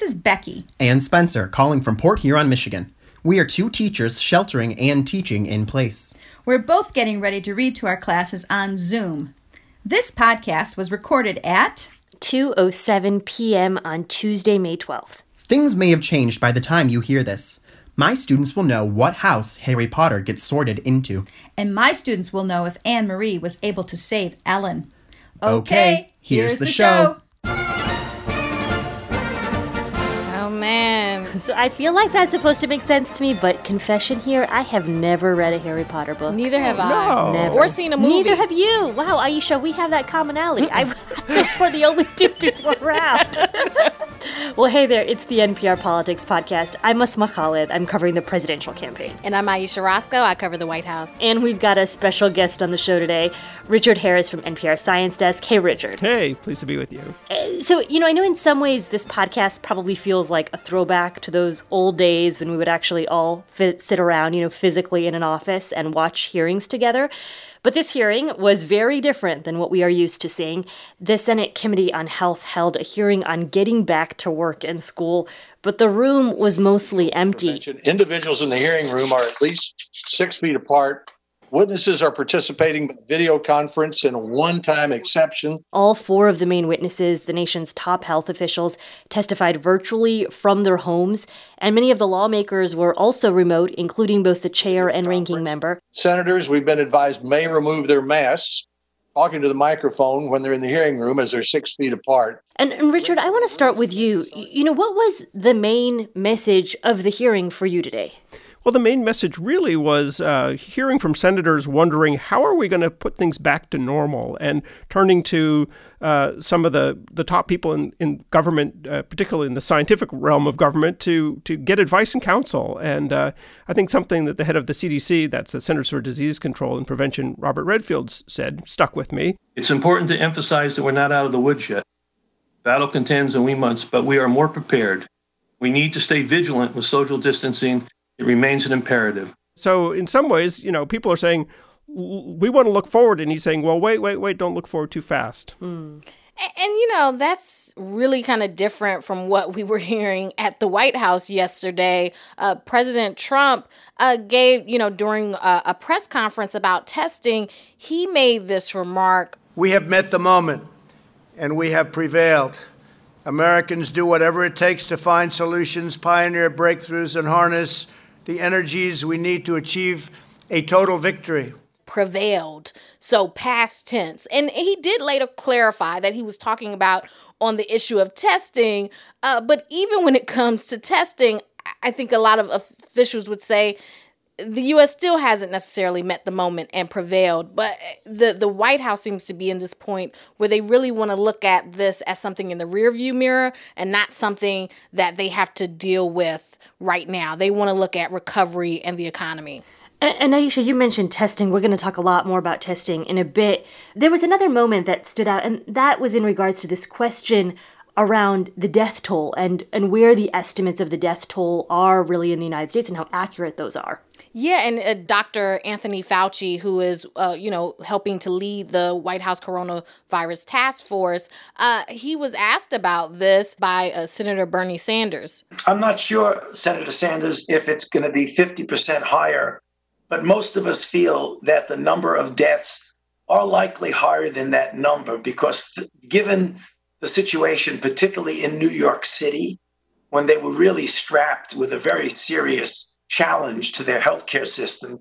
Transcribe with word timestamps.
This 0.00 0.14
is 0.14 0.18
Becky. 0.18 0.64
And 0.78 1.02
Spencer, 1.02 1.46
calling 1.46 1.82
from 1.82 1.94
Port 1.94 2.20
Huron, 2.20 2.48
Michigan. 2.48 2.90
We 3.22 3.38
are 3.38 3.44
two 3.44 3.68
teachers 3.68 4.18
sheltering 4.18 4.78
and 4.78 5.06
teaching 5.06 5.44
in 5.44 5.66
place. 5.66 6.14
We're 6.46 6.58
both 6.58 6.94
getting 6.94 7.20
ready 7.20 7.42
to 7.42 7.54
read 7.54 7.76
to 7.76 7.86
our 7.86 7.98
classes 7.98 8.46
on 8.48 8.78
Zoom. 8.78 9.34
This 9.84 10.10
podcast 10.10 10.78
was 10.78 10.90
recorded 10.90 11.38
at 11.44 11.90
2:07 12.20 13.26
p.m. 13.26 13.78
on 13.84 14.04
Tuesday, 14.04 14.56
May 14.56 14.78
12th. 14.78 15.20
Things 15.36 15.76
may 15.76 15.90
have 15.90 16.00
changed 16.00 16.40
by 16.40 16.50
the 16.50 16.60
time 16.62 16.88
you 16.88 17.02
hear 17.02 17.22
this. 17.22 17.60
My 17.94 18.14
students 18.14 18.56
will 18.56 18.62
know 18.62 18.86
what 18.86 19.16
house 19.16 19.58
Harry 19.58 19.86
Potter 19.86 20.20
gets 20.20 20.42
sorted 20.42 20.78
into. 20.78 21.26
And 21.58 21.74
my 21.74 21.92
students 21.92 22.32
will 22.32 22.44
know 22.44 22.64
if 22.64 22.78
Anne 22.86 23.06
Marie 23.06 23.36
was 23.36 23.58
able 23.62 23.84
to 23.84 23.98
save 23.98 24.36
Ellen. 24.46 24.90
Okay, 25.42 26.10
here's 26.22 26.58
the 26.58 26.66
show. 26.66 27.18
Oh 27.18 27.22
So 31.40 31.54
I 31.54 31.68
feel 31.68 31.94
like 31.94 32.12
that's 32.12 32.32
supposed 32.32 32.60
to 32.60 32.66
make 32.66 32.82
sense 32.82 33.10
to 33.12 33.22
me, 33.22 33.34
but 33.34 33.64
confession 33.64 34.18
here, 34.20 34.46
I 34.50 34.62
have 34.62 34.88
never 34.88 35.34
read 35.34 35.54
a 35.54 35.58
Harry 35.58 35.84
Potter 35.84 36.14
book. 36.14 36.34
Neither 36.34 36.60
have 36.60 36.78
I. 36.78 36.88
no. 36.90 37.32
Never. 37.32 37.54
Or 37.54 37.68
seen 37.68 37.92
a 37.92 37.96
movie. 37.96 38.14
Neither 38.14 38.36
have 38.36 38.52
you. 38.52 38.88
Wow, 38.88 39.18
Ayesha, 39.18 39.58
we 39.58 39.72
have 39.72 39.90
that 39.90 40.06
commonality. 40.08 40.68
I 40.70 40.84
we're 41.60 41.70
the 41.70 41.84
only 41.84 42.04
two 42.16 42.30
people 42.30 42.72
around. 42.82 43.36
well, 44.56 44.70
hey 44.70 44.86
there, 44.86 45.02
it's 45.02 45.24
the 45.24 45.38
NPR 45.38 45.78
Politics 45.78 46.24
Podcast. 46.24 46.76
I'm 46.82 47.00
Asma 47.00 47.28
Khalid. 47.28 47.70
I'm 47.70 47.86
covering 47.86 48.14
the 48.14 48.22
presidential 48.22 48.72
campaign. 48.72 49.16
And 49.24 49.34
I'm 49.34 49.48
Ayesha 49.48 49.82
Rascoe. 49.82 50.20
I 50.20 50.34
cover 50.34 50.56
the 50.56 50.66
White 50.66 50.84
House. 50.84 51.14
And 51.20 51.42
we've 51.42 51.60
got 51.60 51.78
a 51.78 51.86
special 51.86 52.28
guest 52.28 52.62
on 52.62 52.70
the 52.70 52.76
show 52.76 52.98
today, 52.98 53.30
Richard 53.68 53.98
Harris 53.98 54.28
from 54.28 54.42
NPR 54.42 54.78
Science 54.78 55.16
Desk. 55.16 55.44
Hey, 55.44 55.58
Richard. 55.58 56.00
Hey, 56.00 56.34
pleased 56.34 56.60
to 56.60 56.66
be 56.66 56.76
with 56.76 56.92
you. 56.92 57.14
Uh, 57.30 57.60
so, 57.60 57.80
you 57.80 58.00
know, 58.00 58.06
I 58.06 58.12
know 58.12 58.24
in 58.24 58.36
some 58.36 58.60
ways 58.60 58.88
this 58.88 59.06
podcast 59.06 59.62
probably 59.62 59.94
feels 59.94 60.30
like 60.30 60.50
a 60.52 60.56
throwback 60.56 61.20
to 61.20 61.30
those 61.30 61.64
old 61.70 61.96
days 61.96 62.40
when 62.40 62.50
we 62.50 62.56
would 62.56 62.68
actually 62.68 63.08
all 63.08 63.44
fit, 63.48 63.80
sit 63.80 63.98
around, 64.00 64.34
you 64.34 64.40
know, 64.40 64.50
physically 64.50 65.06
in 65.06 65.14
an 65.14 65.22
office 65.22 65.72
and 65.72 65.94
watch 65.94 66.22
hearings 66.22 66.68
together. 66.68 67.10
But 67.62 67.74
this 67.74 67.92
hearing 67.92 68.32
was 68.38 68.62
very 68.62 69.00
different 69.00 69.44
than 69.44 69.58
what 69.58 69.70
we 69.70 69.82
are 69.82 69.90
used 69.90 70.22
to 70.22 70.28
seeing. 70.28 70.64
The 71.00 71.18
Senate 71.18 71.54
Committee 71.54 71.92
on 71.92 72.06
Health 72.06 72.42
held 72.42 72.76
a 72.76 72.82
hearing 72.82 73.22
on 73.24 73.48
getting 73.48 73.84
back 73.84 74.16
to 74.18 74.30
work 74.30 74.64
and 74.64 74.82
school, 74.82 75.28
but 75.62 75.78
the 75.78 75.90
room 75.90 76.38
was 76.38 76.58
mostly 76.58 77.12
empty. 77.12 77.62
individuals 77.84 78.40
in 78.40 78.48
the 78.48 78.56
hearing 78.56 78.90
room 78.90 79.12
are 79.12 79.22
at 79.22 79.42
least 79.42 79.90
six 79.92 80.36
feet 80.38 80.56
apart. 80.56 81.10
Witnesses 81.52 82.00
are 82.00 82.12
participating 82.12 82.86
by 82.86 82.94
video 83.08 83.36
conference 83.36 84.04
in 84.04 84.14
a 84.14 84.18
one-time 84.18 84.92
exception. 84.92 85.64
All 85.72 85.96
four 85.96 86.28
of 86.28 86.38
the 86.38 86.46
main 86.46 86.68
witnesses, 86.68 87.22
the 87.22 87.32
nation's 87.32 87.72
top 87.72 88.04
health 88.04 88.28
officials, 88.28 88.78
testified 89.08 89.60
virtually 89.60 90.26
from 90.26 90.62
their 90.62 90.76
homes, 90.76 91.26
and 91.58 91.74
many 91.74 91.90
of 91.90 91.98
the 91.98 92.06
lawmakers 92.06 92.76
were 92.76 92.96
also 92.96 93.32
remote, 93.32 93.70
including 93.72 94.22
both 94.22 94.42
the 94.42 94.48
chair 94.48 94.88
and 94.88 95.08
ranking 95.08 95.42
member. 95.42 95.80
Senators, 95.90 96.48
we've 96.48 96.64
been 96.64 96.78
advised, 96.78 97.24
may 97.24 97.48
remove 97.48 97.88
their 97.88 98.02
masks, 98.02 98.68
talking 99.16 99.42
to 99.42 99.48
the 99.48 99.54
microphone 99.54 100.30
when 100.30 100.42
they're 100.42 100.52
in 100.52 100.60
the 100.60 100.68
hearing 100.68 100.98
room 100.98 101.18
as 101.18 101.32
they're 101.32 101.42
six 101.42 101.74
feet 101.74 101.92
apart. 101.92 102.44
And, 102.56 102.72
and 102.72 102.92
Richard, 102.92 103.18
I 103.18 103.28
want 103.28 103.48
to 103.48 103.52
start 103.52 103.74
with 103.74 103.92
you. 103.92 104.24
You 104.36 104.62
know, 104.62 104.72
what 104.72 104.94
was 104.94 105.24
the 105.34 105.54
main 105.54 106.08
message 106.14 106.76
of 106.84 107.02
the 107.02 107.10
hearing 107.10 107.50
for 107.50 107.66
you 107.66 107.82
today? 107.82 108.12
Well, 108.62 108.72
the 108.72 108.78
main 108.78 109.02
message 109.02 109.38
really 109.38 109.74
was 109.74 110.20
uh, 110.20 110.50
hearing 110.50 110.98
from 110.98 111.14
senators 111.14 111.66
wondering 111.66 112.18
how 112.18 112.44
are 112.44 112.54
we 112.54 112.68
going 112.68 112.82
to 112.82 112.90
put 112.90 113.16
things 113.16 113.38
back 113.38 113.70
to 113.70 113.78
normal 113.78 114.36
and 114.38 114.62
turning 114.90 115.22
to 115.24 115.66
uh, 116.02 116.38
some 116.40 116.66
of 116.66 116.72
the, 116.72 116.98
the 117.10 117.24
top 117.24 117.48
people 117.48 117.72
in, 117.72 117.94
in 117.98 118.22
government, 118.30 118.86
uh, 118.86 119.00
particularly 119.02 119.46
in 119.46 119.54
the 119.54 119.62
scientific 119.62 120.10
realm 120.12 120.46
of 120.46 120.58
government, 120.58 121.00
to, 121.00 121.40
to 121.46 121.56
get 121.56 121.78
advice 121.78 122.12
and 122.12 122.22
counsel. 122.22 122.76
And 122.78 123.14
uh, 123.14 123.32
I 123.66 123.72
think 123.72 123.88
something 123.88 124.26
that 124.26 124.36
the 124.36 124.44
head 124.44 124.56
of 124.56 124.66
the 124.66 124.74
CDC, 124.74 125.30
that's 125.30 125.52
the 125.52 125.62
Centers 125.62 125.88
for 125.88 126.02
Disease 126.02 126.38
Control 126.38 126.76
and 126.76 126.86
Prevention, 126.86 127.36
Robert 127.38 127.64
Redfield, 127.64 128.10
said, 128.26 128.62
stuck 128.66 128.94
with 128.94 129.10
me. 129.10 129.36
It's 129.56 129.70
important 129.70 130.10
to 130.10 130.18
emphasize 130.18 130.76
that 130.76 130.82
we're 130.82 130.90
not 130.90 131.12
out 131.12 131.24
of 131.24 131.32
the 131.32 131.40
woods 131.40 131.70
yet. 131.70 131.82
Battle 132.62 132.88
contends 132.88 133.34
and 133.34 133.42
we 133.42 133.54
must, 133.54 133.90
but 133.90 134.04
we 134.04 134.18
are 134.18 134.28
more 134.28 134.48
prepared. 134.48 135.06
We 135.60 135.70
need 135.70 135.94
to 135.94 136.00
stay 136.00 136.22
vigilant 136.22 136.74
with 136.74 136.84
social 136.84 137.16
distancing. 137.16 137.86
It 138.20 138.26
remains 138.26 138.66
an 138.66 138.72
imperative. 138.72 139.34
So, 139.56 139.92
in 139.92 140.06
some 140.06 140.28
ways, 140.28 140.60
you 140.62 140.70
know, 140.70 140.84
people 140.84 141.10
are 141.10 141.16
saying, 141.16 141.46
we 141.86 142.50
want 142.50 142.66
to 142.66 142.70
look 142.70 142.86
forward. 142.86 143.18
And 143.18 143.32
he's 143.32 143.42
saying, 143.42 143.62
well, 143.62 143.80
wait, 143.80 143.98
wait, 143.98 144.18
wait, 144.18 144.36
don't 144.36 144.54
look 144.54 144.66
forward 144.66 144.90
too 144.90 145.00
fast. 145.00 145.54
A- 145.62 145.64
And, 145.66 146.00
you 146.58 146.88
know, 146.92 147.12
that's 147.16 147.72
really 147.78 148.22
kind 148.22 148.42
of 148.42 148.54
different 148.56 149.04
from 149.04 149.28
what 149.28 149.54
we 149.54 149.64
were 149.64 149.78
hearing 149.94 150.34
at 150.36 150.60
the 150.60 150.68
White 150.68 150.96
House 150.96 151.30
yesterday. 151.30 152.12
Uh, 152.36 152.56
President 152.56 153.16
Trump 153.16 153.66
uh, 153.98 154.16
gave, 154.16 154.68
you 154.68 154.78
know, 154.78 154.90
during 154.90 155.34
a, 155.36 155.62
a 155.66 155.74
press 155.74 156.06
conference 156.06 156.54
about 156.54 156.86
testing, 156.86 157.48
he 157.74 158.06
made 158.06 158.48
this 158.48 158.74
remark 158.74 159.38
We 159.56 159.70
have 159.70 159.86
met 159.88 160.10
the 160.10 160.18
moment 160.18 160.62
and 161.38 161.56
we 161.56 161.70
have 161.70 161.90
prevailed. 161.90 162.58
Americans 163.24 163.90
do 163.90 164.04
whatever 164.04 164.44
it 164.44 164.56
takes 164.56 164.86
to 164.86 164.96
find 164.98 165.32
solutions, 165.32 165.96
pioneer 165.96 166.50
breakthroughs, 166.50 167.16
and 167.18 167.26
harness 167.28 167.86
the 168.24 168.40
energies 168.40 169.04
we 169.04 169.18
need 169.18 169.44
to 169.46 169.56
achieve 169.56 170.10
a 170.50 170.62
total 170.62 170.98
victory. 170.98 171.54
prevailed. 171.86 172.72
So 173.00 173.26
past 173.26 173.84
tense. 173.86 174.26
And 174.26 174.48
he 174.50 174.76
did 174.76 175.00
later 175.02 175.26
clarify 175.26 175.98
that 175.98 176.14
he 176.14 176.22
was 176.22 176.38
talking 176.38 176.72
about 176.72 177.08
on 177.40 177.56
the 177.56 177.74
issue 177.74 177.98
of 177.98 178.14
testing. 178.14 178.90
Uh, 179.24 179.40
but 179.40 179.66
even 179.70 180.04
when 180.04 180.14
it 180.14 180.28
comes 180.28 180.66
to 180.66 180.78
testing, 180.78 181.40
I- 181.82 181.90
think 181.90 182.12
a 182.12 182.18
lot 182.18 182.38
of 182.38 182.48
officials 182.50 183.28
would 183.28 183.42
say 183.42 183.76
the 184.46 184.62
U.S. 184.62 184.92
still 184.92 185.18
hasn't 185.18 185.52
necessarily 185.52 186.02
met 186.02 186.24
the 186.24 186.30
moment 186.30 186.70
and 186.72 186.90
prevailed. 186.90 187.54
But 187.54 187.78
the 188.04 188.32
the 188.32 188.48
White 188.48 188.80
House 188.80 189.02
seems 189.02 189.24
to 189.24 189.34
be 189.34 189.50
in 189.50 189.58
this 189.58 189.74
point 189.74 190.14
where 190.36 190.48
they 190.48 190.60
really 190.60 190.90
want 190.90 191.10
to 191.10 191.16
look 191.16 191.44
at 191.44 191.72
this 191.72 192.00
as 192.02 192.18
something 192.18 192.50
in 192.50 192.58
the 192.58 192.64
rearview 192.64 193.14
mirror 193.14 193.52
and 193.76 193.92
not 193.92 194.12
something 194.12 194.68
that 194.92 195.16
they 195.16 195.28
have 195.28 195.52
to 195.54 195.68
deal 195.68 196.08
with 196.08 196.58
right 196.78 197.08
now. 197.08 197.34
They 197.36 197.50
want 197.50 197.68
to 197.68 197.74
look 197.74 197.96
at 197.96 198.12
recovery 198.12 198.82
and 198.82 198.98
the 198.98 199.06
economy. 199.06 199.62
And, 200.02 200.34
Ayesha, 200.34 200.62
you 200.62 200.74
mentioned 200.74 201.12
testing. 201.12 201.50
We're 201.50 201.60
going 201.60 201.72
to 201.72 201.76
talk 201.76 201.98
a 201.98 202.02
lot 202.02 202.26
more 202.26 202.38
about 202.38 202.62
testing 202.62 203.04
in 203.04 203.18
a 203.18 203.24
bit. 203.24 203.66
There 203.94 204.10
was 204.10 204.22
another 204.22 204.48
moment 204.48 204.86
that 204.86 205.06
stood 205.06 205.28
out, 205.28 205.44
and 205.44 205.62
that 205.68 206.00
was 206.00 206.14
in 206.14 206.22
regards 206.22 206.62
to 206.62 206.66
this 206.66 206.86
question 206.86 207.54
around 207.98 208.50
the 208.56 208.68
death 208.68 209.02
toll 209.02 209.34
and, 209.36 209.64
and 209.74 209.90
where 209.90 210.14
the 210.14 210.34
estimates 210.34 210.80
of 210.80 210.88
the 210.88 210.96
death 210.96 211.28
toll 211.28 211.66
are 211.68 212.02
really 212.02 212.32
in 212.32 212.38
the 212.38 212.46
United 212.46 212.70
States 212.70 212.88
and 212.88 212.96
how 212.96 213.08
accurate 213.12 213.58
those 213.58 213.76
are. 213.76 214.00
Yeah, 214.32 214.60
and 214.62 214.78
uh, 214.78 214.94
Dr. 214.94 215.60
Anthony 215.64 216.02
Fauci, 216.02 216.60
who 216.60 216.80
is, 216.80 217.06
uh, 217.16 217.36
you 217.38 217.50
know, 217.50 217.74
helping 217.84 218.18
to 218.20 218.30
lead 218.30 218.68
the 218.68 218.94
White 218.94 219.20
House 219.20 219.40
coronavirus 219.40 220.44
task 220.46 220.84
force, 220.84 221.28
uh, 221.56 221.82
he 221.88 222.14
was 222.14 222.32
asked 222.34 222.72
about 222.72 223.18
this 223.18 223.56
by 223.58 223.90
uh, 223.90 224.06
Senator 224.06 224.46
Bernie 224.46 224.78
Sanders. 224.78 225.44
I'm 225.66 225.80
not 225.80 225.98
sure, 225.98 226.40
Senator 226.52 226.92
Sanders, 226.92 227.48
if 227.48 227.68
it's 227.68 227.88
going 227.88 228.04
to 228.04 228.12
be 228.12 228.32
50% 228.32 229.02
higher, 229.02 229.60
but 230.08 230.24
most 230.24 230.56
of 230.56 230.66
us 230.66 230.84
feel 230.84 231.40
that 231.42 231.66
the 231.66 231.76
number 231.76 232.14
of 232.14 232.36
deaths 232.36 232.94
are 233.28 233.46
likely 233.46 233.90
higher 233.90 234.28
than 234.28 234.50
that 234.52 234.76
number 234.76 235.18
because, 235.18 235.72
th- 235.72 235.88
given 236.08 236.60
the 237.00 237.08
situation, 237.08 237.78
particularly 237.78 238.44
in 238.44 238.58
New 238.58 238.68
York 238.68 239.04
City, 239.04 239.58
when 240.10 240.26
they 240.26 240.36
were 240.36 240.52
really 240.52 240.86
strapped 240.86 241.54
with 241.54 241.72
a 241.72 241.78
very 241.78 242.08
serious 242.08 242.89
challenge 243.10 243.72
to 243.72 243.82
their 243.82 244.00
healthcare 244.00 244.46
system, 244.46 245.00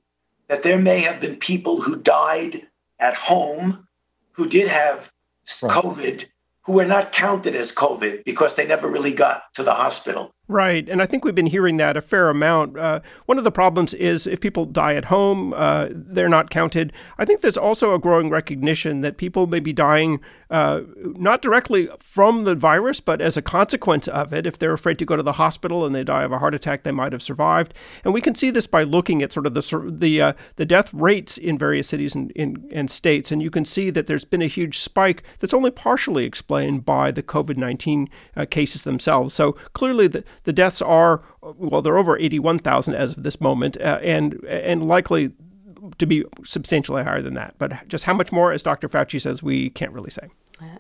that 0.50 0.64
there 0.64 0.80
may 0.80 1.00
have 1.00 1.22
been 1.22 1.38
people 1.38 1.80
who 1.82 1.96
died 2.02 2.68
at 3.00 3.14
home 3.16 3.88
who 4.34 4.50
did 4.50 4.68
have 4.68 5.12
s- 5.48 5.62
COVID 5.62 6.26
who 6.64 6.74
were 6.74 6.86
not 6.86 7.12
counted 7.14 7.56
as 7.56 7.72
COVID 7.74 8.24
because 8.26 8.56
they 8.56 8.68
never 8.68 8.90
really 8.90 9.14
got 9.14 9.44
to 9.54 9.64
the 9.64 9.74
hospital. 9.74 10.34
Right, 10.52 10.90
and 10.90 11.00
I 11.00 11.06
think 11.06 11.24
we've 11.24 11.36
been 11.36 11.46
hearing 11.46 11.78
that 11.78 11.96
a 11.96 12.02
fair 12.02 12.28
amount. 12.28 12.76
Uh, 12.76 13.02
one 13.28 13.38
of 13.38 13.44
the 13.44 13.52
problems 13.52 13.94
is 13.94 14.26
if 14.26 14.40
people 14.40 14.66
die 14.66 14.96
at 14.96 15.06
home, 15.06 15.54
uh, 15.54 15.90
they're 15.92 16.28
not 16.28 16.50
counted. 16.50 16.92
I 17.20 17.26
think 17.26 17.42
there's 17.42 17.56
also 17.56 17.94
a 17.94 18.00
growing 18.00 18.32
recognition 18.32 19.02
that 19.02 19.18
people 19.18 19.46
may 19.46 19.60
be 19.60 19.74
dying 19.74 20.20
uh, 20.50 20.82
not 20.98 21.44
directly 21.44 21.88
from 22.00 22.46
the 22.46 22.56
virus, 22.56 23.00
but 23.00 23.22
as 23.22 23.38
a 23.38 23.44
consequence 23.44 24.08
of 24.08 24.34
it. 24.34 24.48
If 24.48 24.58
they're 24.58 24.74
afraid 24.74 24.98
to 24.98 25.06
go 25.06 25.16
to 25.16 25.22
the 25.22 25.34
hospital 25.34 25.86
and 25.86 25.94
they 25.94 26.04
die 26.04 26.24
of 26.24 26.32
a 26.32 26.40
heart 26.40 26.56
attack, 26.56 26.82
they 26.82 26.90
might 26.90 27.12
have 27.12 27.22
survived. 27.22 27.76
And 28.04 28.12
we 28.12 28.22
can 28.22 28.34
see 28.34 28.50
this 28.50 28.66
by 28.66 28.82
looking 28.82 29.22
at 29.22 29.32
sort 29.32 29.46
of 29.46 29.54
the 29.54 29.62
the 30.00 30.20
uh, 30.20 30.34
the 30.56 30.66
death 30.66 30.92
rates 30.92 31.38
in 31.38 31.60
various 31.60 31.88
cities 31.88 32.16
and, 32.16 32.32
in, 32.32 32.68
and 32.74 32.90
states, 32.90 33.32
and 33.32 33.44
you 33.44 33.52
can 33.52 33.66
see 33.66 33.92
that 33.92 34.08
there's 34.08 34.26
been 34.26 34.42
a 34.42 34.48
huge 34.48 34.80
spike 34.80 35.22
that's 35.38 35.54
only 35.54 35.70
partially 35.70 36.26
explained 36.26 36.86
by 36.86 37.12
the 37.12 37.22
COVID 37.22 37.58
nineteen 37.58 38.10
uh, 38.36 38.48
cases 38.50 38.84
themselves. 38.84 39.36
So 39.36 39.52
clearly, 39.74 40.08
the 40.08 40.24
the 40.44 40.54
deaths 40.54 40.82
are 40.82 41.22
well, 41.42 41.82
they're 41.82 41.98
over 41.98 42.18
eighty 42.18 42.40
one 42.40 42.60
thousand 42.60 42.96
as 42.96 43.18
of 43.18 43.24
this 43.24 43.40
moment, 43.40 43.78
uh, 43.78 44.00
and 44.02 44.44
and 44.46 44.88
likely 44.88 45.32
to 45.98 46.06
be 46.06 46.24
substantially 46.44 47.04
higher 47.04 47.22
than 47.22 47.34
that. 47.36 47.56
But 47.58 47.88
just 47.88 48.04
how 48.04 48.14
much 48.14 48.32
more, 48.32 48.52
as 48.52 48.64
Dr. 48.64 48.90
Fauci 48.90 49.22
says, 49.22 49.42
we 49.42 49.70
can't 49.70 49.92
really 49.92 50.10
say. 50.10 50.30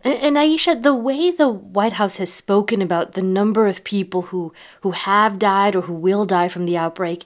And, 0.03 0.15
and 0.15 0.37
Ayesha, 0.37 0.75
the 0.75 0.93
way 0.93 1.31
the 1.31 1.49
White 1.49 1.93
House 1.93 2.17
has 2.17 2.31
spoken 2.31 2.81
about 2.81 3.13
the 3.13 3.21
number 3.21 3.67
of 3.67 3.83
people 3.83 4.23
who, 4.23 4.53
who 4.81 4.91
have 4.91 5.39
died 5.39 5.75
or 5.75 5.81
who 5.81 5.93
will 5.93 6.25
die 6.25 6.49
from 6.49 6.65
the 6.65 6.77
outbreak 6.77 7.25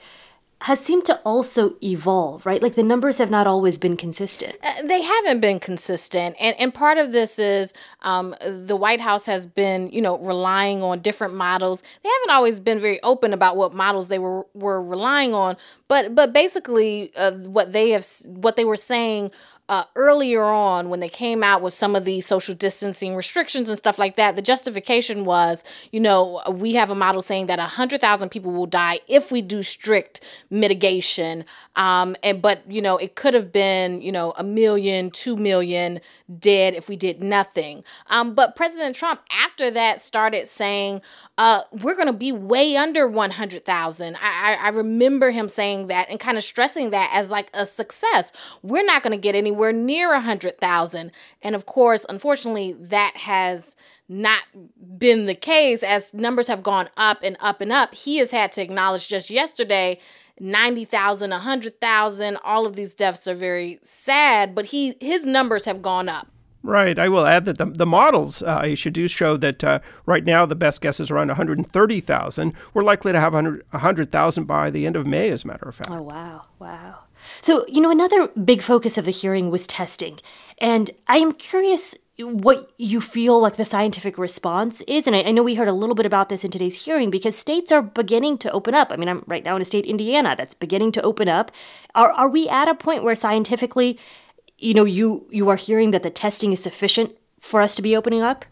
has 0.64 0.80
seemed 0.80 1.04
to 1.04 1.20
also 1.26 1.76
evolve, 1.84 2.46
right? 2.46 2.64
Like 2.64 2.76
the 2.76 2.84
numbers 2.84 3.18
have 3.18 3.30
not 3.30 3.48
always 3.48 3.78
been 3.78 3.98
consistent. 3.98 4.56
Uh, 4.64 4.84
they 4.84 5.02
haven't 5.02 5.42
been 5.42 5.60
consistent, 5.60 6.38
and 6.40 6.56
and 6.58 6.74
part 6.74 6.98
of 6.98 7.12
this 7.12 7.38
is 7.38 7.74
um, 8.02 8.34
the 8.42 8.78
White 8.78 9.02
House 9.02 9.26
has 9.26 9.46
been, 9.46 9.90
you 9.92 10.02
know, 10.02 10.18
relying 10.20 10.82
on 10.82 11.02
different 11.02 11.34
models. 11.34 11.84
They 12.02 12.10
haven't 12.10 12.34
always 12.34 12.62
been 12.62 12.80
very 12.80 13.04
open 13.04 13.34
about 13.34 13.58
what 13.58 13.74
models 13.74 14.08
they 14.08 14.20
were 14.20 14.48
were 14.54 14.82
relying 14.82 15.34
on, 15.34 15.58
but 15.90 16.16
but 16.16 16.32
basically, 16.32 17.12
uh, 17.18 17.34
what 17.34 17.74
they 17.74 17.90
have 17.90 18.08
what 18.26 18.56
they 18.56 18.64
were 18.64 18.78
saying 18.78 19.32
uh, 19.70 19.84
earlier 19.96 20.44
on 20.44 20.90
when 20.90 21.00
they 21.00 21.10
came 21.10 21.44
out 21.44 21.62
with 21.62 21.74
some 21.74 21.96
of 21.96 22.04
these 22.04 22.26
social 22.26 22.54
distancing 22.54 23.16
restrictions 23.16 23.70
and 23.70 23.78
stuff 23.78 23.98
like 23.98 24.18
that, 24.18 24.36
the 24.36 24.42
justification 24.42 25.24
was, 25.24 25.64
you 25.92 26.00
know, 26.00 26.42
we 26.52 26.74
have 26.74 26.92
a 26.92 26.96
model 26.96 27.22
saying 27.22 27.48
that 27.48 27.60
100,000 27.60 28.30
people 28.30 28.52
will 28.52 28.66
die 28.66 29.00
if 29.08 29.32
we 29.32 29.42
do 29.42 29.64
strict 29.64 30.22
mitigation. 30.50 31.46
Um, 31.76 32.16
and 32.24 32.42
but 32.42 32.70
you 32.70 32.82
know, 32.82 32.98
it 32.98 33.16
could 33.16 33.34
have 33.34 33.52
been, 33.52 34.02
you 34.02 34.12
know, 34.12 34.34
a 34.38 34.44
million, 34.44 35.10
two 35.12 35.38
million 35.38 36.02
dead 36.40 36.74
if 36.74 36.90
we 36.90 36.96
did 36.96 37.22
nothing. 37.22 37.84
Um, 38.08 38.34
but 38.34 38.56
President 38.56 38.96
Trump, 38.96 39.22
after 39.32 39.72
that, 39.72 40.02
started 40.02 40.48
saying, 40.48 41.02
uh, 41.38 41.62
we're 41.72 41.96
going 41.96 42.08
to 42.08 42.14
be 42.14 42.32
way 42.32 42.76
under 42.76 43.08
100,000. 43.08 44.18
I, 44.22 44.58
I, 44.62 44.70
remember 44.70 45.32
him 45.32 45.50
saying 45.50 45.88
that 45.88 46.08
and 46.10 46.20
kind 46.20 46.38
of 46.38 46.44
stressing 46.44 46.92
that 46.92 47.10
as 47.12 47.32
like 47.32 47.50
a 47.56 47.66
success. 47.66 48.32
We're 48.62 48.86
not 48.86 49.02
going 49.02 49.12
to 49.12 49.18
get 49.18 49.34
anywhere 49.54 49.72
near 49.72 50.10
100,000. 50.10 51.12
And 51.44 51.56
of 51.56 51.66
course, 51.66 52.06
unfortunately, 52.10 52.74
that 52.74 53.18
has 53.18 53.76
not 54.10 54.44
been 54.98 55.26
the 55.28 55.36
case 55.36 55.84
as 55.84 56.14
numbers 56.14 56.48
have 56.48 56.64
gone 56.64 56.90
up 56.98 57.20
and 57.22 57.38
up 57.40 57.62
and 57.62 57.72
up. 57.72 57.94
He 57.94 58.18
has 58.18 58.32
had 58.32 58.52
to 58.54 58.62
acknowledge 58.62 59.08
just 59.08 59.30
yesterday 59.30 60.00
90,000, 60.40 61.30
100,000, 61.30 62.38
all 62.44 62.66
of 62.66 62.76
these 62.76 62.96
deaths 62.96 63.28
are 63.28 63.36
very 63.36 63.78
sad, 63.84 64.56
but 64.56 64.66
he 64.66 64.96
his 65.00 65.28
numbers 65.28 65.66
have 65.66 65.84
gone 65.84 66.10
up. 66.10 66.28
Right. 66.64 66.98
I 66.98 67.10
will 67.10 67.26
add 67.26 67.46
that 67.46 67.58
the, 67.58 67.66
the 67.66 67.86
models, 67.86 68.42
uh, 68.42 68.62
Ayesha, 68.64 68.90
do 68.90 69.08
show 69.08 69.36
that 69.38 69.64
uh, 69.64 69.80
right 70.06 70.24
now 70.24 70.46
the 70.46 70.56
best 70.56 70.82
guess 70.82 71.00
is 71.00 71.12
around 71.12 71.28
130,000. 71.28 72.54
We're 72.74 72.84
likely 72.84 73.12
to 73.12 73.20
have 73.20 73.34
100,000 73.34 74.46
by 74.46 74.70
the 74.72 74.86
end 74.86 74.96
of 74.96 75.06
May, 75.06 75.30
as 75.30 75.44
a 75.44 75.48
matter 75.48 75.68
of 75.68 75.76
fact. 75.76 75.92
Oh, 75.92 76.02
wow. 76.02 76.46
Wow. 76.60 77.03
So, 77.42 77.66
you 77.68 77.82
know, 77.82 77.92
another 77.92 78.28
big 78.30 78.62
focus 78.62 78.98
of 78.98 79.06
the 79.06 79.12
hearing 79.12 79.50
was 79.50 79.68
testing. 79.68 80.20
And 80.58 80.92
I 81.08 81.18
am 81.18 81.34
curious 81.34 81.96
what 82.18 82.72
you 82.78 83.02
feel 83.02 83.42
like 83.42 83.56
the 83.56 83.66
scientific 83.66 84.18
response 84.18 84.82
is. 84.82 85.08
And 85.08 85.16
I, 85.16 85.24
I, 85.24 85.32
know 85.32 85.42
we 85.42 85.56
heard 85.56 85.68
a 85.68 85.74
little 85.74 85.96
bit 85.96 86.06
about 86.06 86.30
this 86.30 86.46
in 86.46 86.52
today's 86.52 86.86
hearing 86.86 87.10
because 87.10 87.36
states 87.36 87.72
are 87.72 87.82
beginning 87.82 88.38
to 88.40 88.52
open 88.52 88.76
up. 88.76 88.92
I 88.92 88.98
mean, 88.98 89.10
I'm 89.10 89.24
right 89.26 89.44
now 89.44 89.56
in 89.56 89.62
a 89.62 89.66
state, 89.66 89.86
Indiana, 89.86 90.36
that's 90.38 90.54
beginning 90.54 90.92
to 90.94 91.02
open 91.02 91.28
up. 91.28 91.52
Are, 91.96 92.12
are 92.12 92.30
we 92.30 92.48
at 92.50 92.68
a 92.68 92.76
point 92.76 93.04
where 93.04 93.16
scientifically, 93.16 94.00
you 94.60 94.76
know, 94.76 94.86
you, 94.86 95.28
you 95.32 95.50
are 95.50 95.56
hearing 95.56 95.90
that 95.92 96.04
the 96.04 96.12
testing 96.12 96.54
is 96.54 96.62
sufficient 96.62 97.18
for 97.40 97.62
us 97.62 97.76
to 97.76 97.82
be 97.82 97.96
opening 97.96 98.22
up? 98.22 98.46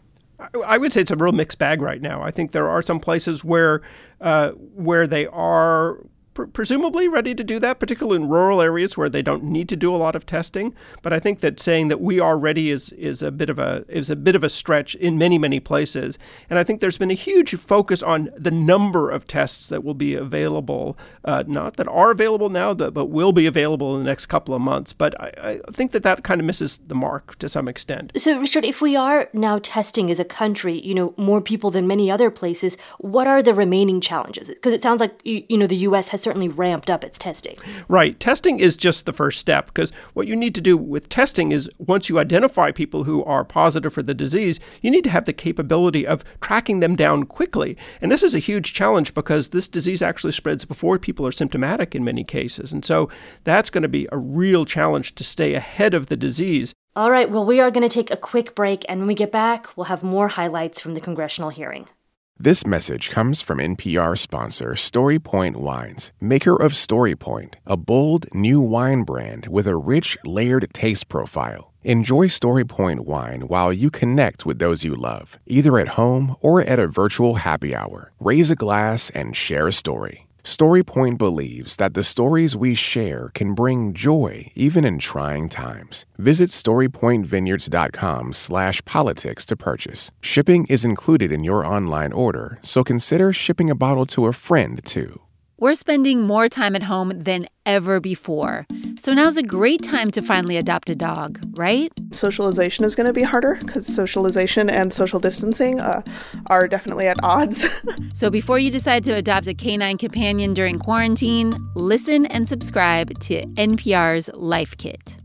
I 0.66 0.76
would 0.76 0.92
say 0.92 1.02
it's 1.02 1.10
a 1.12 1.16
real 1.16 1.32
mixed 1.32 1.58
bag 1.58 1.80
right 1.80 2.02
now. 2.02 2.20
I 2.20 2.32
think 2.32 2.50
there 2.50 2.68
are 2.68 2.82
some 2.82 2.98
places 2.98 3.44
where 3.44 3.82
uh, 4.20 4.50
where 4.50 5.06
they 5.06 5.26
are 5.28 5.98
pr- 6.34 6.44
presumably 6.44 7.08
ready 7.08 7.34
to 7.34 7.44
do 7.44 7.58
that, 7.60 7.78
particularly 7.78 8.22
in 8.22 8.28
rural 8.28 8.60
areas 8.60 8.96
where 8.96 9.08
they 9.08 9.22
don't 9.22 9.44
need 9.44 9.68
to 9.70 9.76
do 9.76 9.94
a 9.94 9.96
lot 9.96 10.16
of 10.16 10.26
testing. 10.26 10.74
But 11.02 11.12
I 11.12 11.18
think 11.18 11.40
that 11.40 11.60
saying 11.60 11.88
that 11.88 12.00
we 12.00 12.20
are 12.20 12.38
ready 12.38 12.70
is 12.70 12.92
is 12.92 13.22
a 13.22 13.30
bit 13.30 13.50
of 13.50 13.58
a 13.58 13.84
is 13.88 14.10
a 14.10 14.16
bit 14.16 14.34
of 14.34 14.44
a 14.44 14.48
stretch 14.48 14.94
in 14.94 15.18
many 15.18 15.38
many 15.38 15.60
places. 15.60 16.18
And 16.48 16.58
I 16.58 16.64
think 16.64 16.80
there's 16.80 16.98
been 16.98 17.10
a 17.10 17.14
huge 17.14 17.54
focus 17.54 18.02
on 18.02 18.30
the 18.36 18.50
number 18.50 19.10
of 19.10 19.26
tests 19.26 19.68
that 19.68 19.84
will 19.84 19.94
be 19.94 20.14
available, 20.14 20.96
uh, 21.24 21.44
not 21.46 21.76
that 21.76 21.88
are 21.88 22.10
available 22.10 22.48
now, 22.48 22.74
that, 22.74 22.92
but 22.92 23.06
will 23.06 23.32
be 23.32 23.46
available 23.46 23.96
in 23.96 24.04
the 24.04 24.10
next 24.10 24.26
couple 24.26 24.54
of 24.54 24.60
months. 24.60 24.92
But 24.92 25.20
I, 25.20 25.60
I 25.66 25.72
think 25.72 25.92
that 25.92 26.02
that 26.02 26.24
kind 26.24 26.40
of 26.40 26.46
misses 26.46 26.78
the 26.86 26.94
mark 26.94 27.38
to 27.38 27.48
some 27.48 27.68
extent. 27.68 28.12
So, 28.16 28.38
Richard, 28.38 28.64
if 28.64 28.80
we 28.80 28.96
are 28.96 29.28
now 29.32 29.58
testing 29.62 30.10
as 30.10 30.18
a 30.18 30.24
country, 30.24 30.80
you 30.80 30.94
know, 30.94 31.14
more 31.16 31.40
people 31.40 31.70
than 31.70 31.86
many 31.86 32.10
other 32.10 32.30
places, 32.30 32.76
what 32.98 33.26
are 33.26 33.42
the 33.42 33.54
remaining 33.54 34.00
challenges? 34.00 34.48
Because 34.48 34.72
it 34.72 34.80
sounds 34.80 35.00
like 35.00 35.20
you, 35.24 35.44
you 35.48 35.58
know 35.58 35.66
the 35.66 35.76
U.S. 35.76 36.08
has 36.08 36.21
certainly 36.22 36.48
ramped 36.48 36.88
up 36.88 37.04
its 37.04 37.18
testing. 37.18 37.56
Right. 37.88 38.18
Testing 38.18 38.58
is 38.58 38.76
just 38.76 39.06
the 39.06 39.12
first 39.12 39.40
step 39.40 39.66
because 39.66 39.92
what 40.14 40.26
you 40.26 40.36
need 40.36 40.54
to 40.54 40.60
do 40.60 40.76
with 40.76 41.08
testing 41.08 41.52
is 41.52 41.70
once 41.78 42.08
you 42.08 42.18
identify 42.18 42.70
people 42.70 43.04
who 43.04 43.24
are 43.24 43.44
positive 43.44 43.92
for 43.92 44.02
the 44.02 44.14
disease, 44.14 44.60
you 44.80 44.90
need 44.90 45.04
to 45.04 45.10
have 45.10 45.24
the 45.24 45.32
capability 45.32 46.06
of 46.06 46.24
tracking 46.40 46.80
them 46.80 46.96
down 46.96 47.24
quickly. 47.24 47.76
And 48.00 48.10
this 48.10 48.22
is 48.22 48.34
a 48.34 48.38
huge 48.38 48.72
challenge 48.72 49.14
because 49.14 49.50
this 49.50 49.68
disease 49.68 50.02
actually 50.02 50.32
spreads 50.32 50.64
before 50.64 50.98
people 50.98 51.26
are 51.26 51.32
symptomatic 51.32 51.94
in 51.94 52.04
many 52.04 52.24
cases. 52.24 52.72
And 52.72 52.84
so 52.84 53.08
that's 53.44 53.70
going 53.70 53.82
to 53.82 53.88
be 53.88 54.08
a 54.12 54.18
real 54.18 54.64
challenge 54.64 55.14
to 55.16 55.24
stay 55.24 55.54
ahead 55.54 55.94
of 55.94 56.06
the 56.06 56.16
disease. 56.16 56.74
All 56.94 57.10
right, 57.10 57.30
well, 57.30 57.46
we 57.46 57.58
are 57.58 57.70
going 57.70 57.88
to 57.88 57.94
take 57.94 58.10
a 58.10 58.18
quick 58.18 58.54
break, 58.54 58.84
and 58.86 59.00
when 59.00 59.08
we 59.08 59.14
get 59.14 59.32
back, 59.32 59.74
we'll 59.76 59.86
have 59.86 60.02
more 60.02 60.28
highlights 60.28 60.78
from 60.78 60.92
the 60.92 61.00
congressional 61.00 61.48
hearing. 61.48 61.88
This 62.38 62.66
message 62.66 63.08
comes 63.10 63.40
from 63.40 63.58
NPR 63.58 64.18
sponsor 64.18 64.72
StoryPoint 64.72 65.56
Wines, 65.56 66.10
maker 66.20 66.60
of 66.60 66.72
StoryPoint, 66.72 67.54
a 67.66 67.76
bold 67.76 68.26
new 68.34 68.60
wine 68.60 69.04
brand 69.04 69.46
with 69.46 69.68
a 69.68 69.76
rich, 69.76 70.18
layered 70.24 70.66
taste 70.72 71.08
profile. 71.08 71.72
Enjoy 71.84 72.26
StoryPoint 72.26 73.00
wine 73.00 73.42
while 73.42 73.72
you 73.72 73.90
connect 73.90 74.44
with 74.44 74.58
those 74.58 74.84
you 74.84 74.94
love, 74.94 75.38
either 75.46 75.78
at 75.78 75.96
home 75.98 76.34
or 76.40 76.60
at 76.60 76.80
a 76.80 76.88
virtual 76.88 77.36
happy 77.36 77.76
hour. 77.76 78.12
Raise 78.18 78.50
a 78.50 78.56
glass 78.56 79.08
and 79.10 79.36
share 79.36 79.68
a 79.68 79.72
story. 79.72 80.26
StoryPoint 80.44 81.16
believes 81.18 81.76
that 81.76 81.94
the 81.94 82.04
stories 82.04 82.56
we 82.56 82.74
share 82.74 83.30
can 83.32 83.54
bring 83.54 83.94
joy 83.94 84.50
even 84.54 84.84
in 84.84 84.98
trying 84.98 85.48
times. 85.48 86.04
Visit 86.18 86.50
StoryPointVineyards.com 86.50 88.32
slash 88.34 88.84
politics 88.84 89.46
to 89.46 89.56
purchase. 89.56 90.12
Shipping 90.20 90.66
is 90.68 90.84
included 90.84 91.32
in 91.32 91.42
your 91.42 91.64
online 91.64 92.12
order, 92.12 92.58
so 92.60 92.84
consider 92.84 93.32
shipping 93.32 93.70
a 93.70 93.74
bottle 93.74 94.06
to 94.06 94.26
a 94.26 94.32
friend 94.32 94.84
too. 94.84 95.21
We're 95.62 95.76
spending 95.76 96.22
more 96.22 96.48
time 96.48 96.74
at 96.74 96.82
home 96.82 97.12
than 97.14 97.46
ever 97.64 98.00
before. 98.00 98.66
So 98.98 99.14
now's 99.14 99.36
a 99.36 99.44
great 99.44 99.80
time 99.80 100.10
to 100.10 100.20
finally 100.20 100.56
adopt 100.56 100.90
a 100.90 100.96
dog, 100.96 101.38
right? 101.56 101.92
Socialization 102.10 102.84
is 102.84 102.96
going 102.96 103.06
to 103.06 103.12
be 103.12 103.22
harder 103.22 103.54
because 103.60 103.86
socialization 103.86 104.68
and 104.68 104.92
social 104.92 105.20
distancing 105.20 105.78
uh, 105.78 106.02
are 106.46 106.66
definitely 106.66 107.06
at 107.06 107.16
odds. 107.22 107.68
so 108.12 108.28
before 108.28 108.58
you 108.58 108.72
decide 108.72 109.04
to 109.04 109.12
adopt 109.12 109.46
a 109.46 109.54
canine 109.54 109.98
companion 109.98 110.52
during 110.52 110.80
quarantine, 110.80 111.54
listen 111.76 112.26
and 112.26 112.48
subscribe 112.48 113.16
to 113.20 113.46
NPR's 113.54 114.30
Life 114.34 114.76
Kit. 114.78 115.21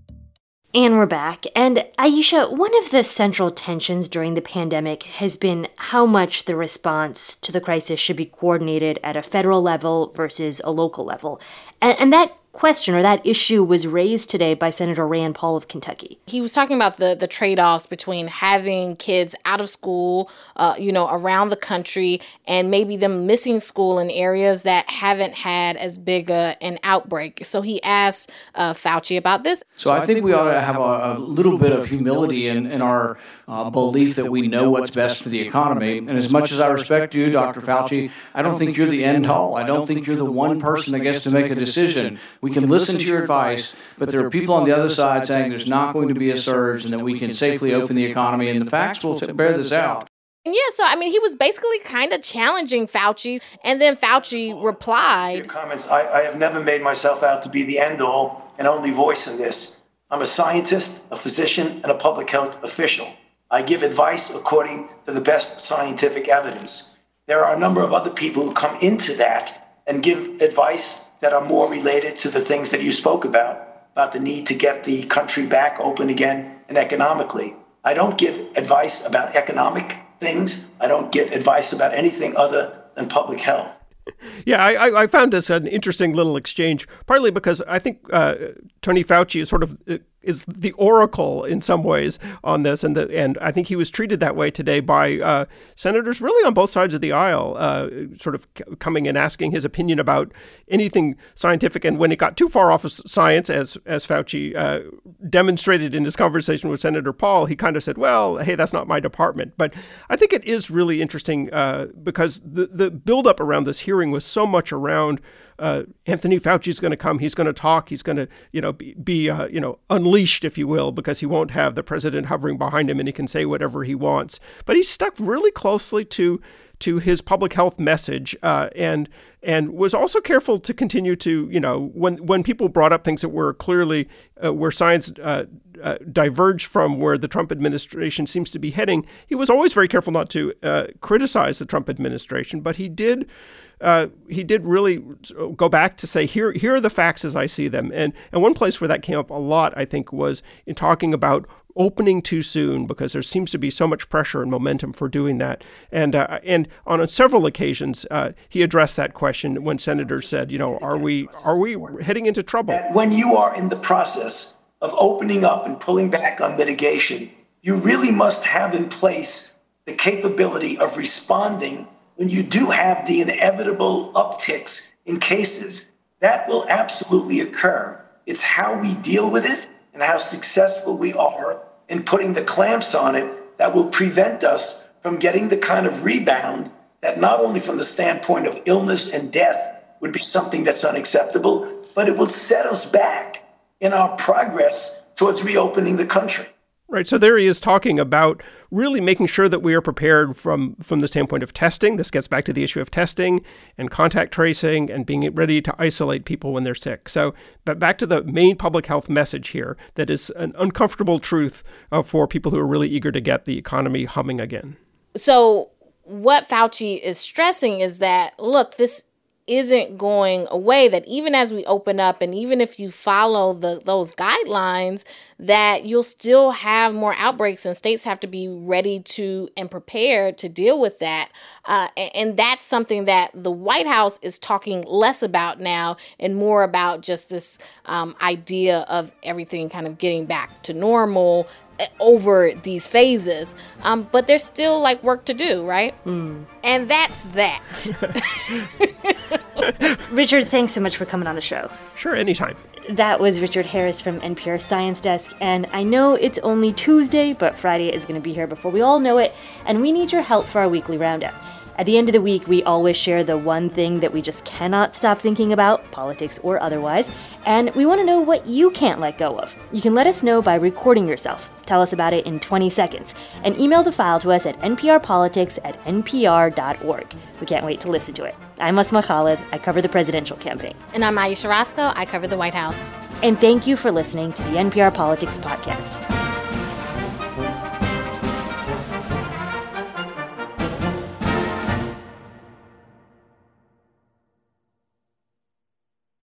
And 0.73 0.97
we're 0.97 1.05
back. 1.05 1.45
And 1.55 1.85
Ayesha, 1.97 2.49
one 2.49 2.77
of 2.83 2.91
the 2.91 3.01
central 3.01 3.49
tensions 3.49 4.09
during 4.09 4.33
the 4.33 4.41
pandemic 4.41 5.03
has 5.03 5.37
been 5.37 5.69
how 5.77 6.05
much 6.05 6.43
the 6.43 6.57
response 6.57 7.37
to 7.37 7.53
the 7.53 7.61
crisis 7.61 8.01
should 8.01 8.17
be 8.17 8.25
coordinated 8.25 8.99
at 9.01 9.15
a 9.15 9.23
federal 9.23 9.61
level 9.61 10.11
versus 10.13 10.59
a 10.65 10.71
local 10.71 11.05
level. 11.05 11.39
And, 11.81 11.97
and 11.97 12.13
that 12.13 12.37
question 12.57 12.95
or 12.95 13.03
that 13.03 13.23
issue 13.23 13.63
was 13.63 13.85
raised 13.85 14.31
today 14.31 14.55
by 14.55 14.71
Senator 14.71 15.07
Rand 15.07 15.35
Paul 15.35 15.55
of 15.55 15.67
Kentucky. 15.67 16.17
He 16.25 16.41
was 16.41 16.53
talking 16.53 16.75
about 16.75 16.97
the 16.97 17.15
the 17.15 17.27
trade 17.27 17.59
offs 17.59 17.85
between 17.85 18.25
having 18.25 18.95
kids 18.95 19.35
out 19.45 19.61
of 19.61 19.69
school, 19.69 20.31
uh, 20.55 20.73
you 20.79 20.91
know, 20.91 21.07
around 21.11 21.49
the 21.49 21.55
country, 21.55 22.19
and 22.47 22.71
maybe 22.71 22.97
them 22.97 23.27
missing 23.27 23.59
school 23.59 23.99
in 23.99 24.09
areas 24.09 24.63
that 24.63 24.89
haven't 24.89 25.35
had 25.35 25.77
as 25.77 25.99
big 25.99 26.31
a, 26.31 26.57
an 26.59 26.79
outbreak. 26.81 27.45
So 27.45 27.61
he 27.61 27.81
asked 27.83 28.31
uh, 28.55 28.73
Fauci 28.73 29.17
about 29.17 29.43
this. 29.43 29.63
So 29.75 29.91
I 29.91 30.03
think 30.03 30.23
we 30.23 30.33
ought 30.33 30.51
to 30.51 30.59
have 30.59 30.77
a, 30.77 31.13
a 31.15 31.19
little 31.19 31.59
bit 31.59 31.71
of 31.71 31.85
humility 31.85 32.47
in, 32.47 32.65
in 32.65 32.81
our 32.81 33.19
uh, 33.47 33.69
belief 33.69 34.15
that 34.15 34.31
we 34.31 34.47
know 34.47 34.71
what's 34.71 34.89
best 34.89 35.21
for 35.21 35.29
the 35.29 35.39
economy. 35.39 35.99
And 35.99 36.09
as 36.09 36.31
much 36.31 36.51
as 36.51 36.59
I 36.59 36.67
respect 36.69 37.13
you, 37.13 37.29
Dr. 37.29 37.61
Fauci, 37.61 38.09
I 38.33 38.41
don't 38.41 38.57
think 38.57 38.75
you're 38.77 38.87
the 38.87 39.03
end 39.03 39.27
all. 39.27 39.55
I 39.55 39.63
don't 39.63 39.85
think 39.85 40.07
you're 40.07 40.15
the 40.15 40.25
one 40.25 40.59
person 40.59 40.93
that 40.93 41.01
gets 41.01 41.21
to 41.23 41.29
make 41.29 41.51
a 41.51 41.55
decision. 41.55 42.17
We 42.41 42.46
can 42.49 42.67
listen 42.67 42.97
to 42.97 43.05
your 43.05 43.21
advice, 43.21 43.75
but 43.97 44.09
there 44.09 44.25
are 44.25 44.29
people 44.29 44.55
on 44.55 44.65
the 44.65 44.75
other 44.75 44.89
side 44.89 45.27
saying 45.27 45.49
there's 45.49 45.67
not 45.67 45.93
going 45.93 46.07
to 46.09 46.13
be 46.13 46.31
a 46.31 46.37
surge 46.37 46.83
and 46.83 46.93
that 46.93 46.99
we 46.99 47.17
can 47.19 47.33
safely 47.33 47.73
open 47.73 47.95
the 47.95 48.05
economy, 48.05 48.49
and 48.49 48.61
the 48.65 48.69
facts 48.69 49.03
will 49.03 49.19
t- 49.19 49.31
bear 49.31 49.55
this 49.55 49.71
out. 49.71 50.09
Yeah, 50.45 50.53
so 50.73 50.83
I 50.85 50.95
mean, 50.95 51.11
he 51.11 51.19
was 51.19 51.35
basically 51.35 51.79
kind 51.79 52.13
of 52.13 52.21
challenging 52.21 52.87
Fauci, 52.87 53.41
and 53.63 53.81
then 53.81 53.97
Fauci 53.97 54.53
replied. 54.63 55.37
Your 55.37 55.45
comments. 55.45 55.89
I, 55.89 56.19
I 56.19 56.21
have 56.21 56.37
never 56.37 56.63
made 56.63 56.81
myself 56.81 57.21
out 57.21 57.43
to 57.43 57.49
be 57.49 57.63
the 57.63 57.79
end 57.79 58.01
all 58.01 58.53
and 58.57 58.67
only 58.67 58.91
voice 58.91 59.27
in 59.27 59.37
this. 59.37 59.81
I'm 60.09 60.21
a 60.21 60.25
scientist, 60.25 61.07
a 61.11 61.17
physician, 61.17 61.81
and 61.83 61.91
a 61.91 61.95
public 61.95 62.29
health 62.29 62.63
official. 62.63 63.11
I 63.51 63.61
give 63.61 63.83
advice 63.83 64.33
according 64.33 64.89
to 65.05 65.11
the 65.11 65.21
best 65.21 65.59
scientific 65.59 66.29
evidence. 66.29 66.97
There 67.25 67.43
are 67.43 67.55
a 67.55 67.59
number 67.59 67.81
of 67.83 67.91
other 67.91 68.09
people 68.09 68.43
who 68.43 68.53
come 68.53 68.77
into 68.81 69.15
that 69.15 69.81
and 69.85 70.01
give 70.01 70.41
advice 70.41 71.06
that 71.19 71.33
are 71.33 71.43
more 71.43 71.69
related 71.69 72.17
to 72.17 72.29
the 72.29 72.39
things 72.39 72.71
that 72.71 72.83
you 72.83 72.91
spoke 72.91 73.25
about, 73.25 73.85
about 73.93 74.11
the 74.11 74.19
need 74.19 74.47
to 74.47 74.53
get 74.53 74.83
the 74.83 75.03
country 75.03 75.45
back 75.45 75.79
open 75.79 76.09
again 76.09 76.59
and 76.69 76.77
economically. 76.77 77.55
I 77.83 77.93
don't 77.93 78.17
give 78.17 78.35
advice 78.57 79.05
about 79.05 79.35
economic 79.35 79.95
things. 80.19 80.71
I 80.81 80.87
don't 80.87 81.11
give 81.11 81.31
advice 81.31 81.73
about 81.73 81.93
anything 81.93 82.35
other 82.35 82.83
than 82.95 83.07
public 83.07 83.39
health. 83.39 83.71
Yeah, 84.45 84.63
I, 84.63 85.03
I 85.03 85.07
found 85.07 85.33
this 85.33 85.49
an 85.49 85.67
interesting 85.67 86.13
little 86.13 86.37
exchange, 86.37 86.87
partly 87.07 87.31
because 87.31 87.61
I 87.67 87.79
think 87.79 87.99
uh, 88.11 88.35
Tony 88.81 89.03
Fauci 89.03 89.41
is 89.41 89.49
sort 89.49 89.63
of 89.63 89.81
uh, 89.89 89.97
is 90.27 90.43
the 90.47 90.73
oracle 90.73 91.45
in 91.45 91.61
some 91.61 91.83
ways 91.83 92.19
on 92.43 92.63
this, 92.63 92.83
and 92.83 92.95
the, 92.95 93.09
and 93.15 93.37
I 93.39 93.51
think 93.51 93.67
he 93.67 93.75
was 93.75 93.89
treated 93.89 94.19
that 94.19 94.35
way 94.35 94.51
today 94.51 94.79
by 94.79 95.19
uh, 95.19 95.45
senators 95.75 96.21
really 96.21 96.45
on 96.45 96.53
both 96.53 96.69
sides 96.69 96.93
of 96.93 97.01
the 97.01 97.11
aisle, 97.11 97.55
uh, 97.57 97.89
sort 98.19 98.35
of 98.35 98.47
coming 98.79 99.07
and 99.07 99.17
asking 99.17 99.51
his 99.51 99.65
opinion 99.65 99.99
about 99.99 100.31
anything 100.67 101.15
scientific. 101.35 101.85
And 101.85 101.97
when 101.97 102.11
it 102.11 102.17
got 102.17 102.37
too 102.37 102.49
far 102.49 102.71
off 102.71 102.85
of 102.85 102.91
science, 102.91 103.49
as 103.49 103.77
as 103.85 104.05
Fauci 104.05 104.55
uh, 104.55 104.79
demonstrated 105.29 105.95
in 105.95 106.05
his 106.05 106.15
conversation 106.15 106.69
with 106.69 106.79
Senator 106.79 107.13
Paul, 107.13 107.45
he 107.45 107.55
kind 107.55 107.75
of 107.77 107.83
said, 107.83 107.97
"Well, 107.97 108.37
hey, 108.37 108.55
that's 108.55 108.73
not 108.73 108.87
my 108.87 108.99
department." 108.99 109.53
But 109.57 109.73
I 110.09 110.15
think 110.15 110.33
it 110.33 110.43
is 110.43 110.69
really 110.69 111.01
interesting 111.01 111.51
uh, 111.53 111.87
because 112.03 112.41
the 112.43 112.67
the 112.67 112.91
buildup 112.91 113.39
around 113.39 113.63
this 113.63 113.81
hearing 113.81 114.11
was 114.11 114.25
so 114.25 114.45
much 114.45 114.71
around 114.71 115.21
uh, 115.59 115.83
Anthony 116.05 116.39
Fauci's 116.39 116.79
going 116.79 116.91
to 116.91 116.97
come. 116.97 117.19
He's 117.19 117.35
going 117.35 117.47
to 117.47 117.53
talk. 117.53 117.89
He's 117.89 118.03
going 118.03 118.17
to, 118.17 118.27
you 118.51 118.61
know, 118.61 118.73
be, 118.73 118.93
be 118.93 119.29
uh, 119.29 119.47
you 119.47 119.59
know, 119.59 119.79
unleashed, 119.89 120.45
if 120.45 120.57
you 120.57 120.67
will, 120.67 120.91
because 120.91 121.19
he 121.19 121.25
won't 121.25 121.51
have 121.51 121.75
the 121.75 121.83
president 121.83 122.27
hovering 122.27 122.57
behind 122.57 122.89
him 122.89 122.99
and 122.99 123.07
he 123.07 123.13
can 123.13 123.27
say 123.27 123.45
whatever 123.45 123.83
he 123.83 123.95
wants. 123.95 124.39
But 124.65 124.75
he's 124.75 124.89
stuck 124.89 125.15
really 125.19 125.51
closely 125.51 126.05
to 126.05 126.41
to 126.79 126.99
his 126.99 127.21
public 127.21 127.53
health 127.53 127.79
message, 127.79 128.35
uh, 128.43 128.69
and 128.75 129.09
and 129.43 129.73
was 129.73 129.93
also 129.93 130.19
careful 130.19 130.59
to 130.59 130.73
continue 130.73 131.15
to, 131.15 131.47
you 131.51 131.59
know, 131.59 131.91
when 131.93 132.25
when 132.25 132.43
people 132.43 132.69
brought 132.69 132.93
up 132.93 133.03
things 133.03 133.21
that 133.21 133.29
were 133.29 133.53
clearly 133.53 134.07
uh, 134.43 134.53
where 134.53 134.71
science 134.71 135.11
uh, 135.23 135.45
uh, 135.81 135.97
diverged 136.11 136.67
from 136.67 136.99
where 136.99 137.17
the 137.17 137.27
Trump 137.27 137.51
administration 137.51 138.27
seems 138.27 138.49
to 138.51 138.59
be 138.59 138.71
heading, 138.71 139.05
he 139.27 139.35
was 139.35 139.49
always 139.49 139.73
very 139.73 139.87
careful 139.87 140.13
not 140.13 140.29
to 140.29 140.53
uh, 140.63 140.87
criticize 141.01 141.59
the 141.59 141.65
Trump 141.65 141.89
administration, 141.89 142.61
but 142.61 142.75
he 142.75 142.89
did 142.89 143.27
uh, 143.81 144.07
he 144.27 144.43
did 144.43 144.65
really 144.65 145.03
go 145.55 145.69
back 145.69 145.97
to 145.97 146.07
say, 146.07 146.25
here, 146.25 146.51
here 146.51 146.75
are 146.75 146.81
the 146.81 146.89
facts 146.89 147.23
as 147.23 147.35
I 147.35 147.45
see 147.45 147.67
them. 147.67 147.91
And, 147.93 148.13
and 148.31 148.41
one 148.41 148.53
place 148.53 148.81
where 148.81 148.87
that 148.87 149.03
came 149.03 149.19
up 149.19 149.29
a 149.29 149.35
lot, 149.35 149.73
I 149.77 149.85
think, 149.85 150.11
was 150.11 150.41
in 150.65 150.73
talking 150.73 151.13
about 151.13 151.47
opening 151.77 152.21
too 152.21 152.41
soon 152.41 152.85
because 152.85 153.13
there 153.13 153.21
seems 153.21 153.51
to 153.51 153.57
be 153.57 153.69
so 153.69 153.87
much 153.87 154.09
pressure 154.09 154.41
and 154.41 154.51
momentum 154.51 154.91
for 154.91 155.07
doing 155.07 155.37
that. 155.37 155.63
And 155.91 156.15
uh, 156.15 156.39
and 156.43 156.67
on 156.85 157.07
several 157.07 157.45
occasions, 157.45 158.05
uh, 158.11 158.33
he 158.49 158.61
addressed 158.61 158.97
that 158.97 159.13
question 159.13 159.63
when 159.63 159.79
senators 159.79 160.27
said, 160.27 160.51
you 160.51 160.57
know, 160.57 160.77
are 160.79 160.97
we 160.97 161.27
are 161.45 161.57
we 161.57 161.77
heading 162.03 162.25
into 162.25 162.43
trouble? 162.43 162.77
When 162.91 163.11
you 163.11 163.35
are 163.35 163.55
in 163.55 163.69
the 163.69 163.77
process 163.77 164.57
of 164.81 164.93
opening 164.97 165.43
up 165.43 165.65
and 165.65 165.79
pulling 165.79 166.09
back 166.09 166.41
on 166.41 166.57
mitigation, 166.57 167.31
you 167.61 167.75
really 167.75 168.11
must 168.11 168.43
have 168.43 168.75
in 168.75 168.89
place 168.89 169.53
the 169.85 169.93
capability 169.93 170.77
of 170.77 170.97
responding 170.97 171.87
when 172.15 172.29
you 172.29 172.43
do 172.43 172.71
have 172.71 173.07
the 173.07 173.21
inevitable 173.21 174.11
upticks 174.13 174.91
in 175.05 175.19
cases, 175.19 175.89
that 176.19 176.47
will 176.49 176.65
absolutely 176.67 177.39
occur. 177.39 178.03
It's 178.25 178.41
how 178.41 178.79
we 178.79 178.95
deal 178.95 179.29
with 179.29 179.45
it 179.45 179.69
and 179.93 180.01
how 180.01 180.17
successful 180.17 180.97
we 180.97 181.13
are 181.13 181.61
in 181.89 182.03
putting 182.03 182.33
the 182.33 182.43
clamps 182.43 182.93
on 182.95 183.15
it 183.15 183.57
that 183.57 183.73
will 183.73 183.89
prevent 183.89 184.43
us 184.43 184.89
from 185.01 185.17
getting 185.17 185.49
the 185.49 185.57
kind 185.57 185.85
of 185.85 186.03
rebound 186.03 186.71
that 187.01 187.19
not 187.19 187.39
only 187.39 187.59
from 187.59 187.77
the 187.77 187.83
standpoint 187.83 188.47
of 188.47 188.59
illness 188.65 189.13
and 189.13 189.31
death 189.31 189.83
would 190.01 190.13
be 190.13 190.19
something 190.19 190.63
that's 190.63 190.83
unacceptable, 190.83 191.83
but 191.95 192.07
it 192.07 192.17
will 192.17 192.27
set 192.27 192.65
us 192.65 192.89
back 192.89 193.43
in 193.79 193.93
our 193.93 194.15
progress 194.17 195.05
towards 195.15 195.43
reopening 195.43 195.95
the 195.95 196.05
country. 196.05 196.45
Right. 196.89 197.05
So 197.05 197.17
there 197.17 197.37
he 197.37 197.47
is 197.47 197.59
talking 197.59 197.99
about 197.99 198.41
really 198.71 199.01
making 199.01 199.27
sure 199.27 199.49
that 199.49 199.61
we 199.61 199.73
are 199.73 199.81
prepared 199.81 200.37
from 200.37 200.75
from 200.75 201.01
the 201.01 201.07
standpoint 201.09 201.43
of 201.43 201.51
testing. 201.53 201.97
This 201.97 202.09
gets 202.09 202.29
back 202.29 202.45
to 202.45 202.53
the 202.53 202.63
issue 202.63 202.79
of 202.79 202.89
testing 202.89 203.43
and 203.77 203.91
contact 203.91 204.33
tracing 204.33 204.89
and 204.89 205.05
being 205.05 205.29
ready 205.35 205.61
to 205.61 205.75
isolate 205.77 206.23
people 206.23 206.53
when 206.53 206.63
they're 206.63 206.73
sick. 206.75 207.09
So, 207.09 207.33
but 207.65 207.77
back 207.77 207.97
to 207.97 208.05
the 208.05 208.23
main 208.23 208.55
public 208.55 208.85
health 208.85 209.09
message 209.09 209.49
here 209.49 209.75
that 209.95 210.09
is 210.09 210.29
an 210.37 210.53
uncomfortable 210.57 211.19
truth 211.19 211.61
uh, 211.91 212.03
for 212.03 212.25
people 212.25 212.51
who 212.51 212.57
are 212.57 212.67
really 212.67 212.89
eager 212.89 213.11
to 213.11 213.19
get 213.19 213.43
the 213.43 213.57
economy 213.57 214.05
humming 214.05 214.39
again. 214.39 214.77
So, 215.17 215.71
what 216.03 216.47
Fauci 216.47 217.01
is 217.01 217.17
stressing 217.17 217.81
is 217.81 217.99
that 217.99 218.39
look, 218.39 218.77
this 218.77 219.03
isn't 219.47 219.97
going 219.97 220.45
away 220.51 220.89
that 220.89 221.07
even 221.07 221.33
as 221.33 221.53
we 221.53 221.65
open 221.65 221.99
up 221.99 222.21
and 222.21 222.35
even 222.35 222.59
if 222.59 222.79
you 222.79 222.91
follow 222.91 223.53
the 223.53 223.81
those 223.85 224.13
guidelines 224.13 225.05
that 225.39 225.85
you'll 225.85 226.03
still 226.03 226.51
have 226.51 226.93
more 226.93 227.15
outbreaks 227.17 227.65
and 227.65 227.77
states 227.77 228.03
have 228.03 228.19
to 228.19 228.27
be 228.27 228.47
ready 228.47 228.99
to 228.99 229.47
and 229.55 229.71
prepared 229.71 230.37
to 230.37 230.49
deal 230.49 230.79
with 230.81 230.99
that. 230.99 231.29
Uh, 231.65 231.87
and, 231.95 232.15
and 232.15 232.37
that's 232.37 232.63
something 232.63 233.05
that 233.05 233.31
the 233.33 233.51
white 233.51 233.87
house 233.87 234.19
is 234.21 234.37
talking 234.37 234.81
less 234.81 235.23
about 235.23 235.59
now 235.59 235.95
and 236.19 236.35
more 236.35 236.63
about 236.63 237.01
just 237.01 237.29
this 237.29 237.57
um, 237.85 238.15
idea 238.21 238.79
of 238.89 239.13
everything 239.23 239.69
kind 239.69 239.87
of 239.87 239.97
getting 239.97 240.25
back 240.25 240.61
to 240.63 240.73
normal 240.73 241.47
over 241.99 242.51
these 242.63 242.87
phases. 242.87 243.55
Um, 243.83 244.07
but 244.11 244.27
there's 244.27 244.43
still 244.43 244.81
like 244.81 245.03
work 245.03 245.25
to 245.25 245.33
do 245.33 245.63
right? 245.63 245.93
Mm. 246.05 246.45
and 246.63 246.89
that's 246.89 247.23
that 247.25 247.61
richard 250.11 250.47
thanks 250.47 250.73
so 250.73 250.81
much 250.81 250.97
for 250.97 251.05
coming 251.05 251.27
on 251.27 251.35
the 251.35 251.41
show. 251.41 251.69
Sure 251.95 252.15
anytime. 252.15 252.55
That 252.89 253.19
was 253.19 253.41
richard 253.41 253.65
harris 253.65 253.99
from 253.99 254.21
npr 254.21 254.61
science 254.61 255.01
desk 255.01 255.33
and 255.41 255.67
i 255.73 255.83
know 255.83 256.15
it's 256.15 256.39
only 256.39 256.71
tuesday 256.71 257.33
but 257.33 257.53
friday 257.55 257.93
is 257.93 258.05
going 258.05 258.15
to 258.15 258.23
be 258.23 258.33
here 258.33 258.47
before 258.47 258.71
we 258.71 258.79
all 258.79 258.99
know 258.99 259.17
it 259.17 259.35
and 259.65 259.81
we 259.81 259.91
need 259.91 260.13
your 260.13 260.21
help 260.21 260.45
for 260.45 260.61
our 260.61 260.69
weekly 260.69 260.97
roundup 260.97 261.33
at 261.77 261.85
the 261.85 261.97
end 261.97 262.09
of 262.09 262.13
the 262.13 262.21
week, 262.21 262.47
we 262.47 262.63
always 262.63 262.97
share 262.97 263.23
the 263.23 263.37
one 263.37 263.69
thing 263.69 263.99
that 263.99 264.11
we 264.11 264.21
just 264.21 264.45
cannot 264.45 264.95
stop 264.95 265.19
thinking 265.19 265.53
about, 265.53 265.89
politics 265.91 266.39
or 266.41 266.59
otherwise, 266.59 267.11
and 267.45 267.73
we 267.75 267.85
want 267.85 268.01
to 268.01 268.05
know 268.05 268.19
what 268.19 268.47
you 268.47 268.71
can't 268.71 268.99
let 268.99 269.17
go 269.17 269.37
of. 269.39 269.55
You 269.71 269.81
can 269.81 269.93
let 269.93 270.07
us 270.07 270.23
know 270.23 270.41
by 270.41 270.55
recording 270.55 271.07
yourself. 271.07 271.51
Tell 271.67 271.81
us 271.81 271.93
about 271.93 272.13
it 272.13 272.25
in 272.25 272.39
20 272.39 272.69
seconds, 272.69 273.13
and 273.43 273.59
email 273.59 273.83
the 273.83 273.91
file 273.91 274.19
to 274.21 274.31
us 274.31 274.45
at 274.45 274.59
nprpolitics 274.61 275.59
at 275.63 275.79
npr.org. 275.85 277.13
We 277.39 277.45
can't 277.45 277.65
wait 277.65 277.79
to 277.81 277.91
listen 277.91 278.13
to 278.15 278.23
it. 278.23 278.35
I'm 278.59 278.79
Asma 278.79 279.03
Khalid. 279.03 279.37
I 279.51 279.57
cover 279.59 279.81
the 279.81 279.89
presidential 279.89 280.37
campaign. 280.37 280.75
And 280.93 281.05
I'm 281.05 281.17
Ayesha 281.17 281.47
Rascoe. 281.47 281.93
I 281.95 282.05
cover 282.05 282.27
the 282.27 282.37
White 282.37 282.55
House. 282.55 282.91
And 283.21 283.37
thank 283.39 283.67
you 283.67 283.77
for 283.77 283.91
listening 283.91 284.33
to 284.33 284.43
the 284.43 284.57
NPR 284.57 284.93
Politics 284.93 285.37
Podcast. 285.37 286.26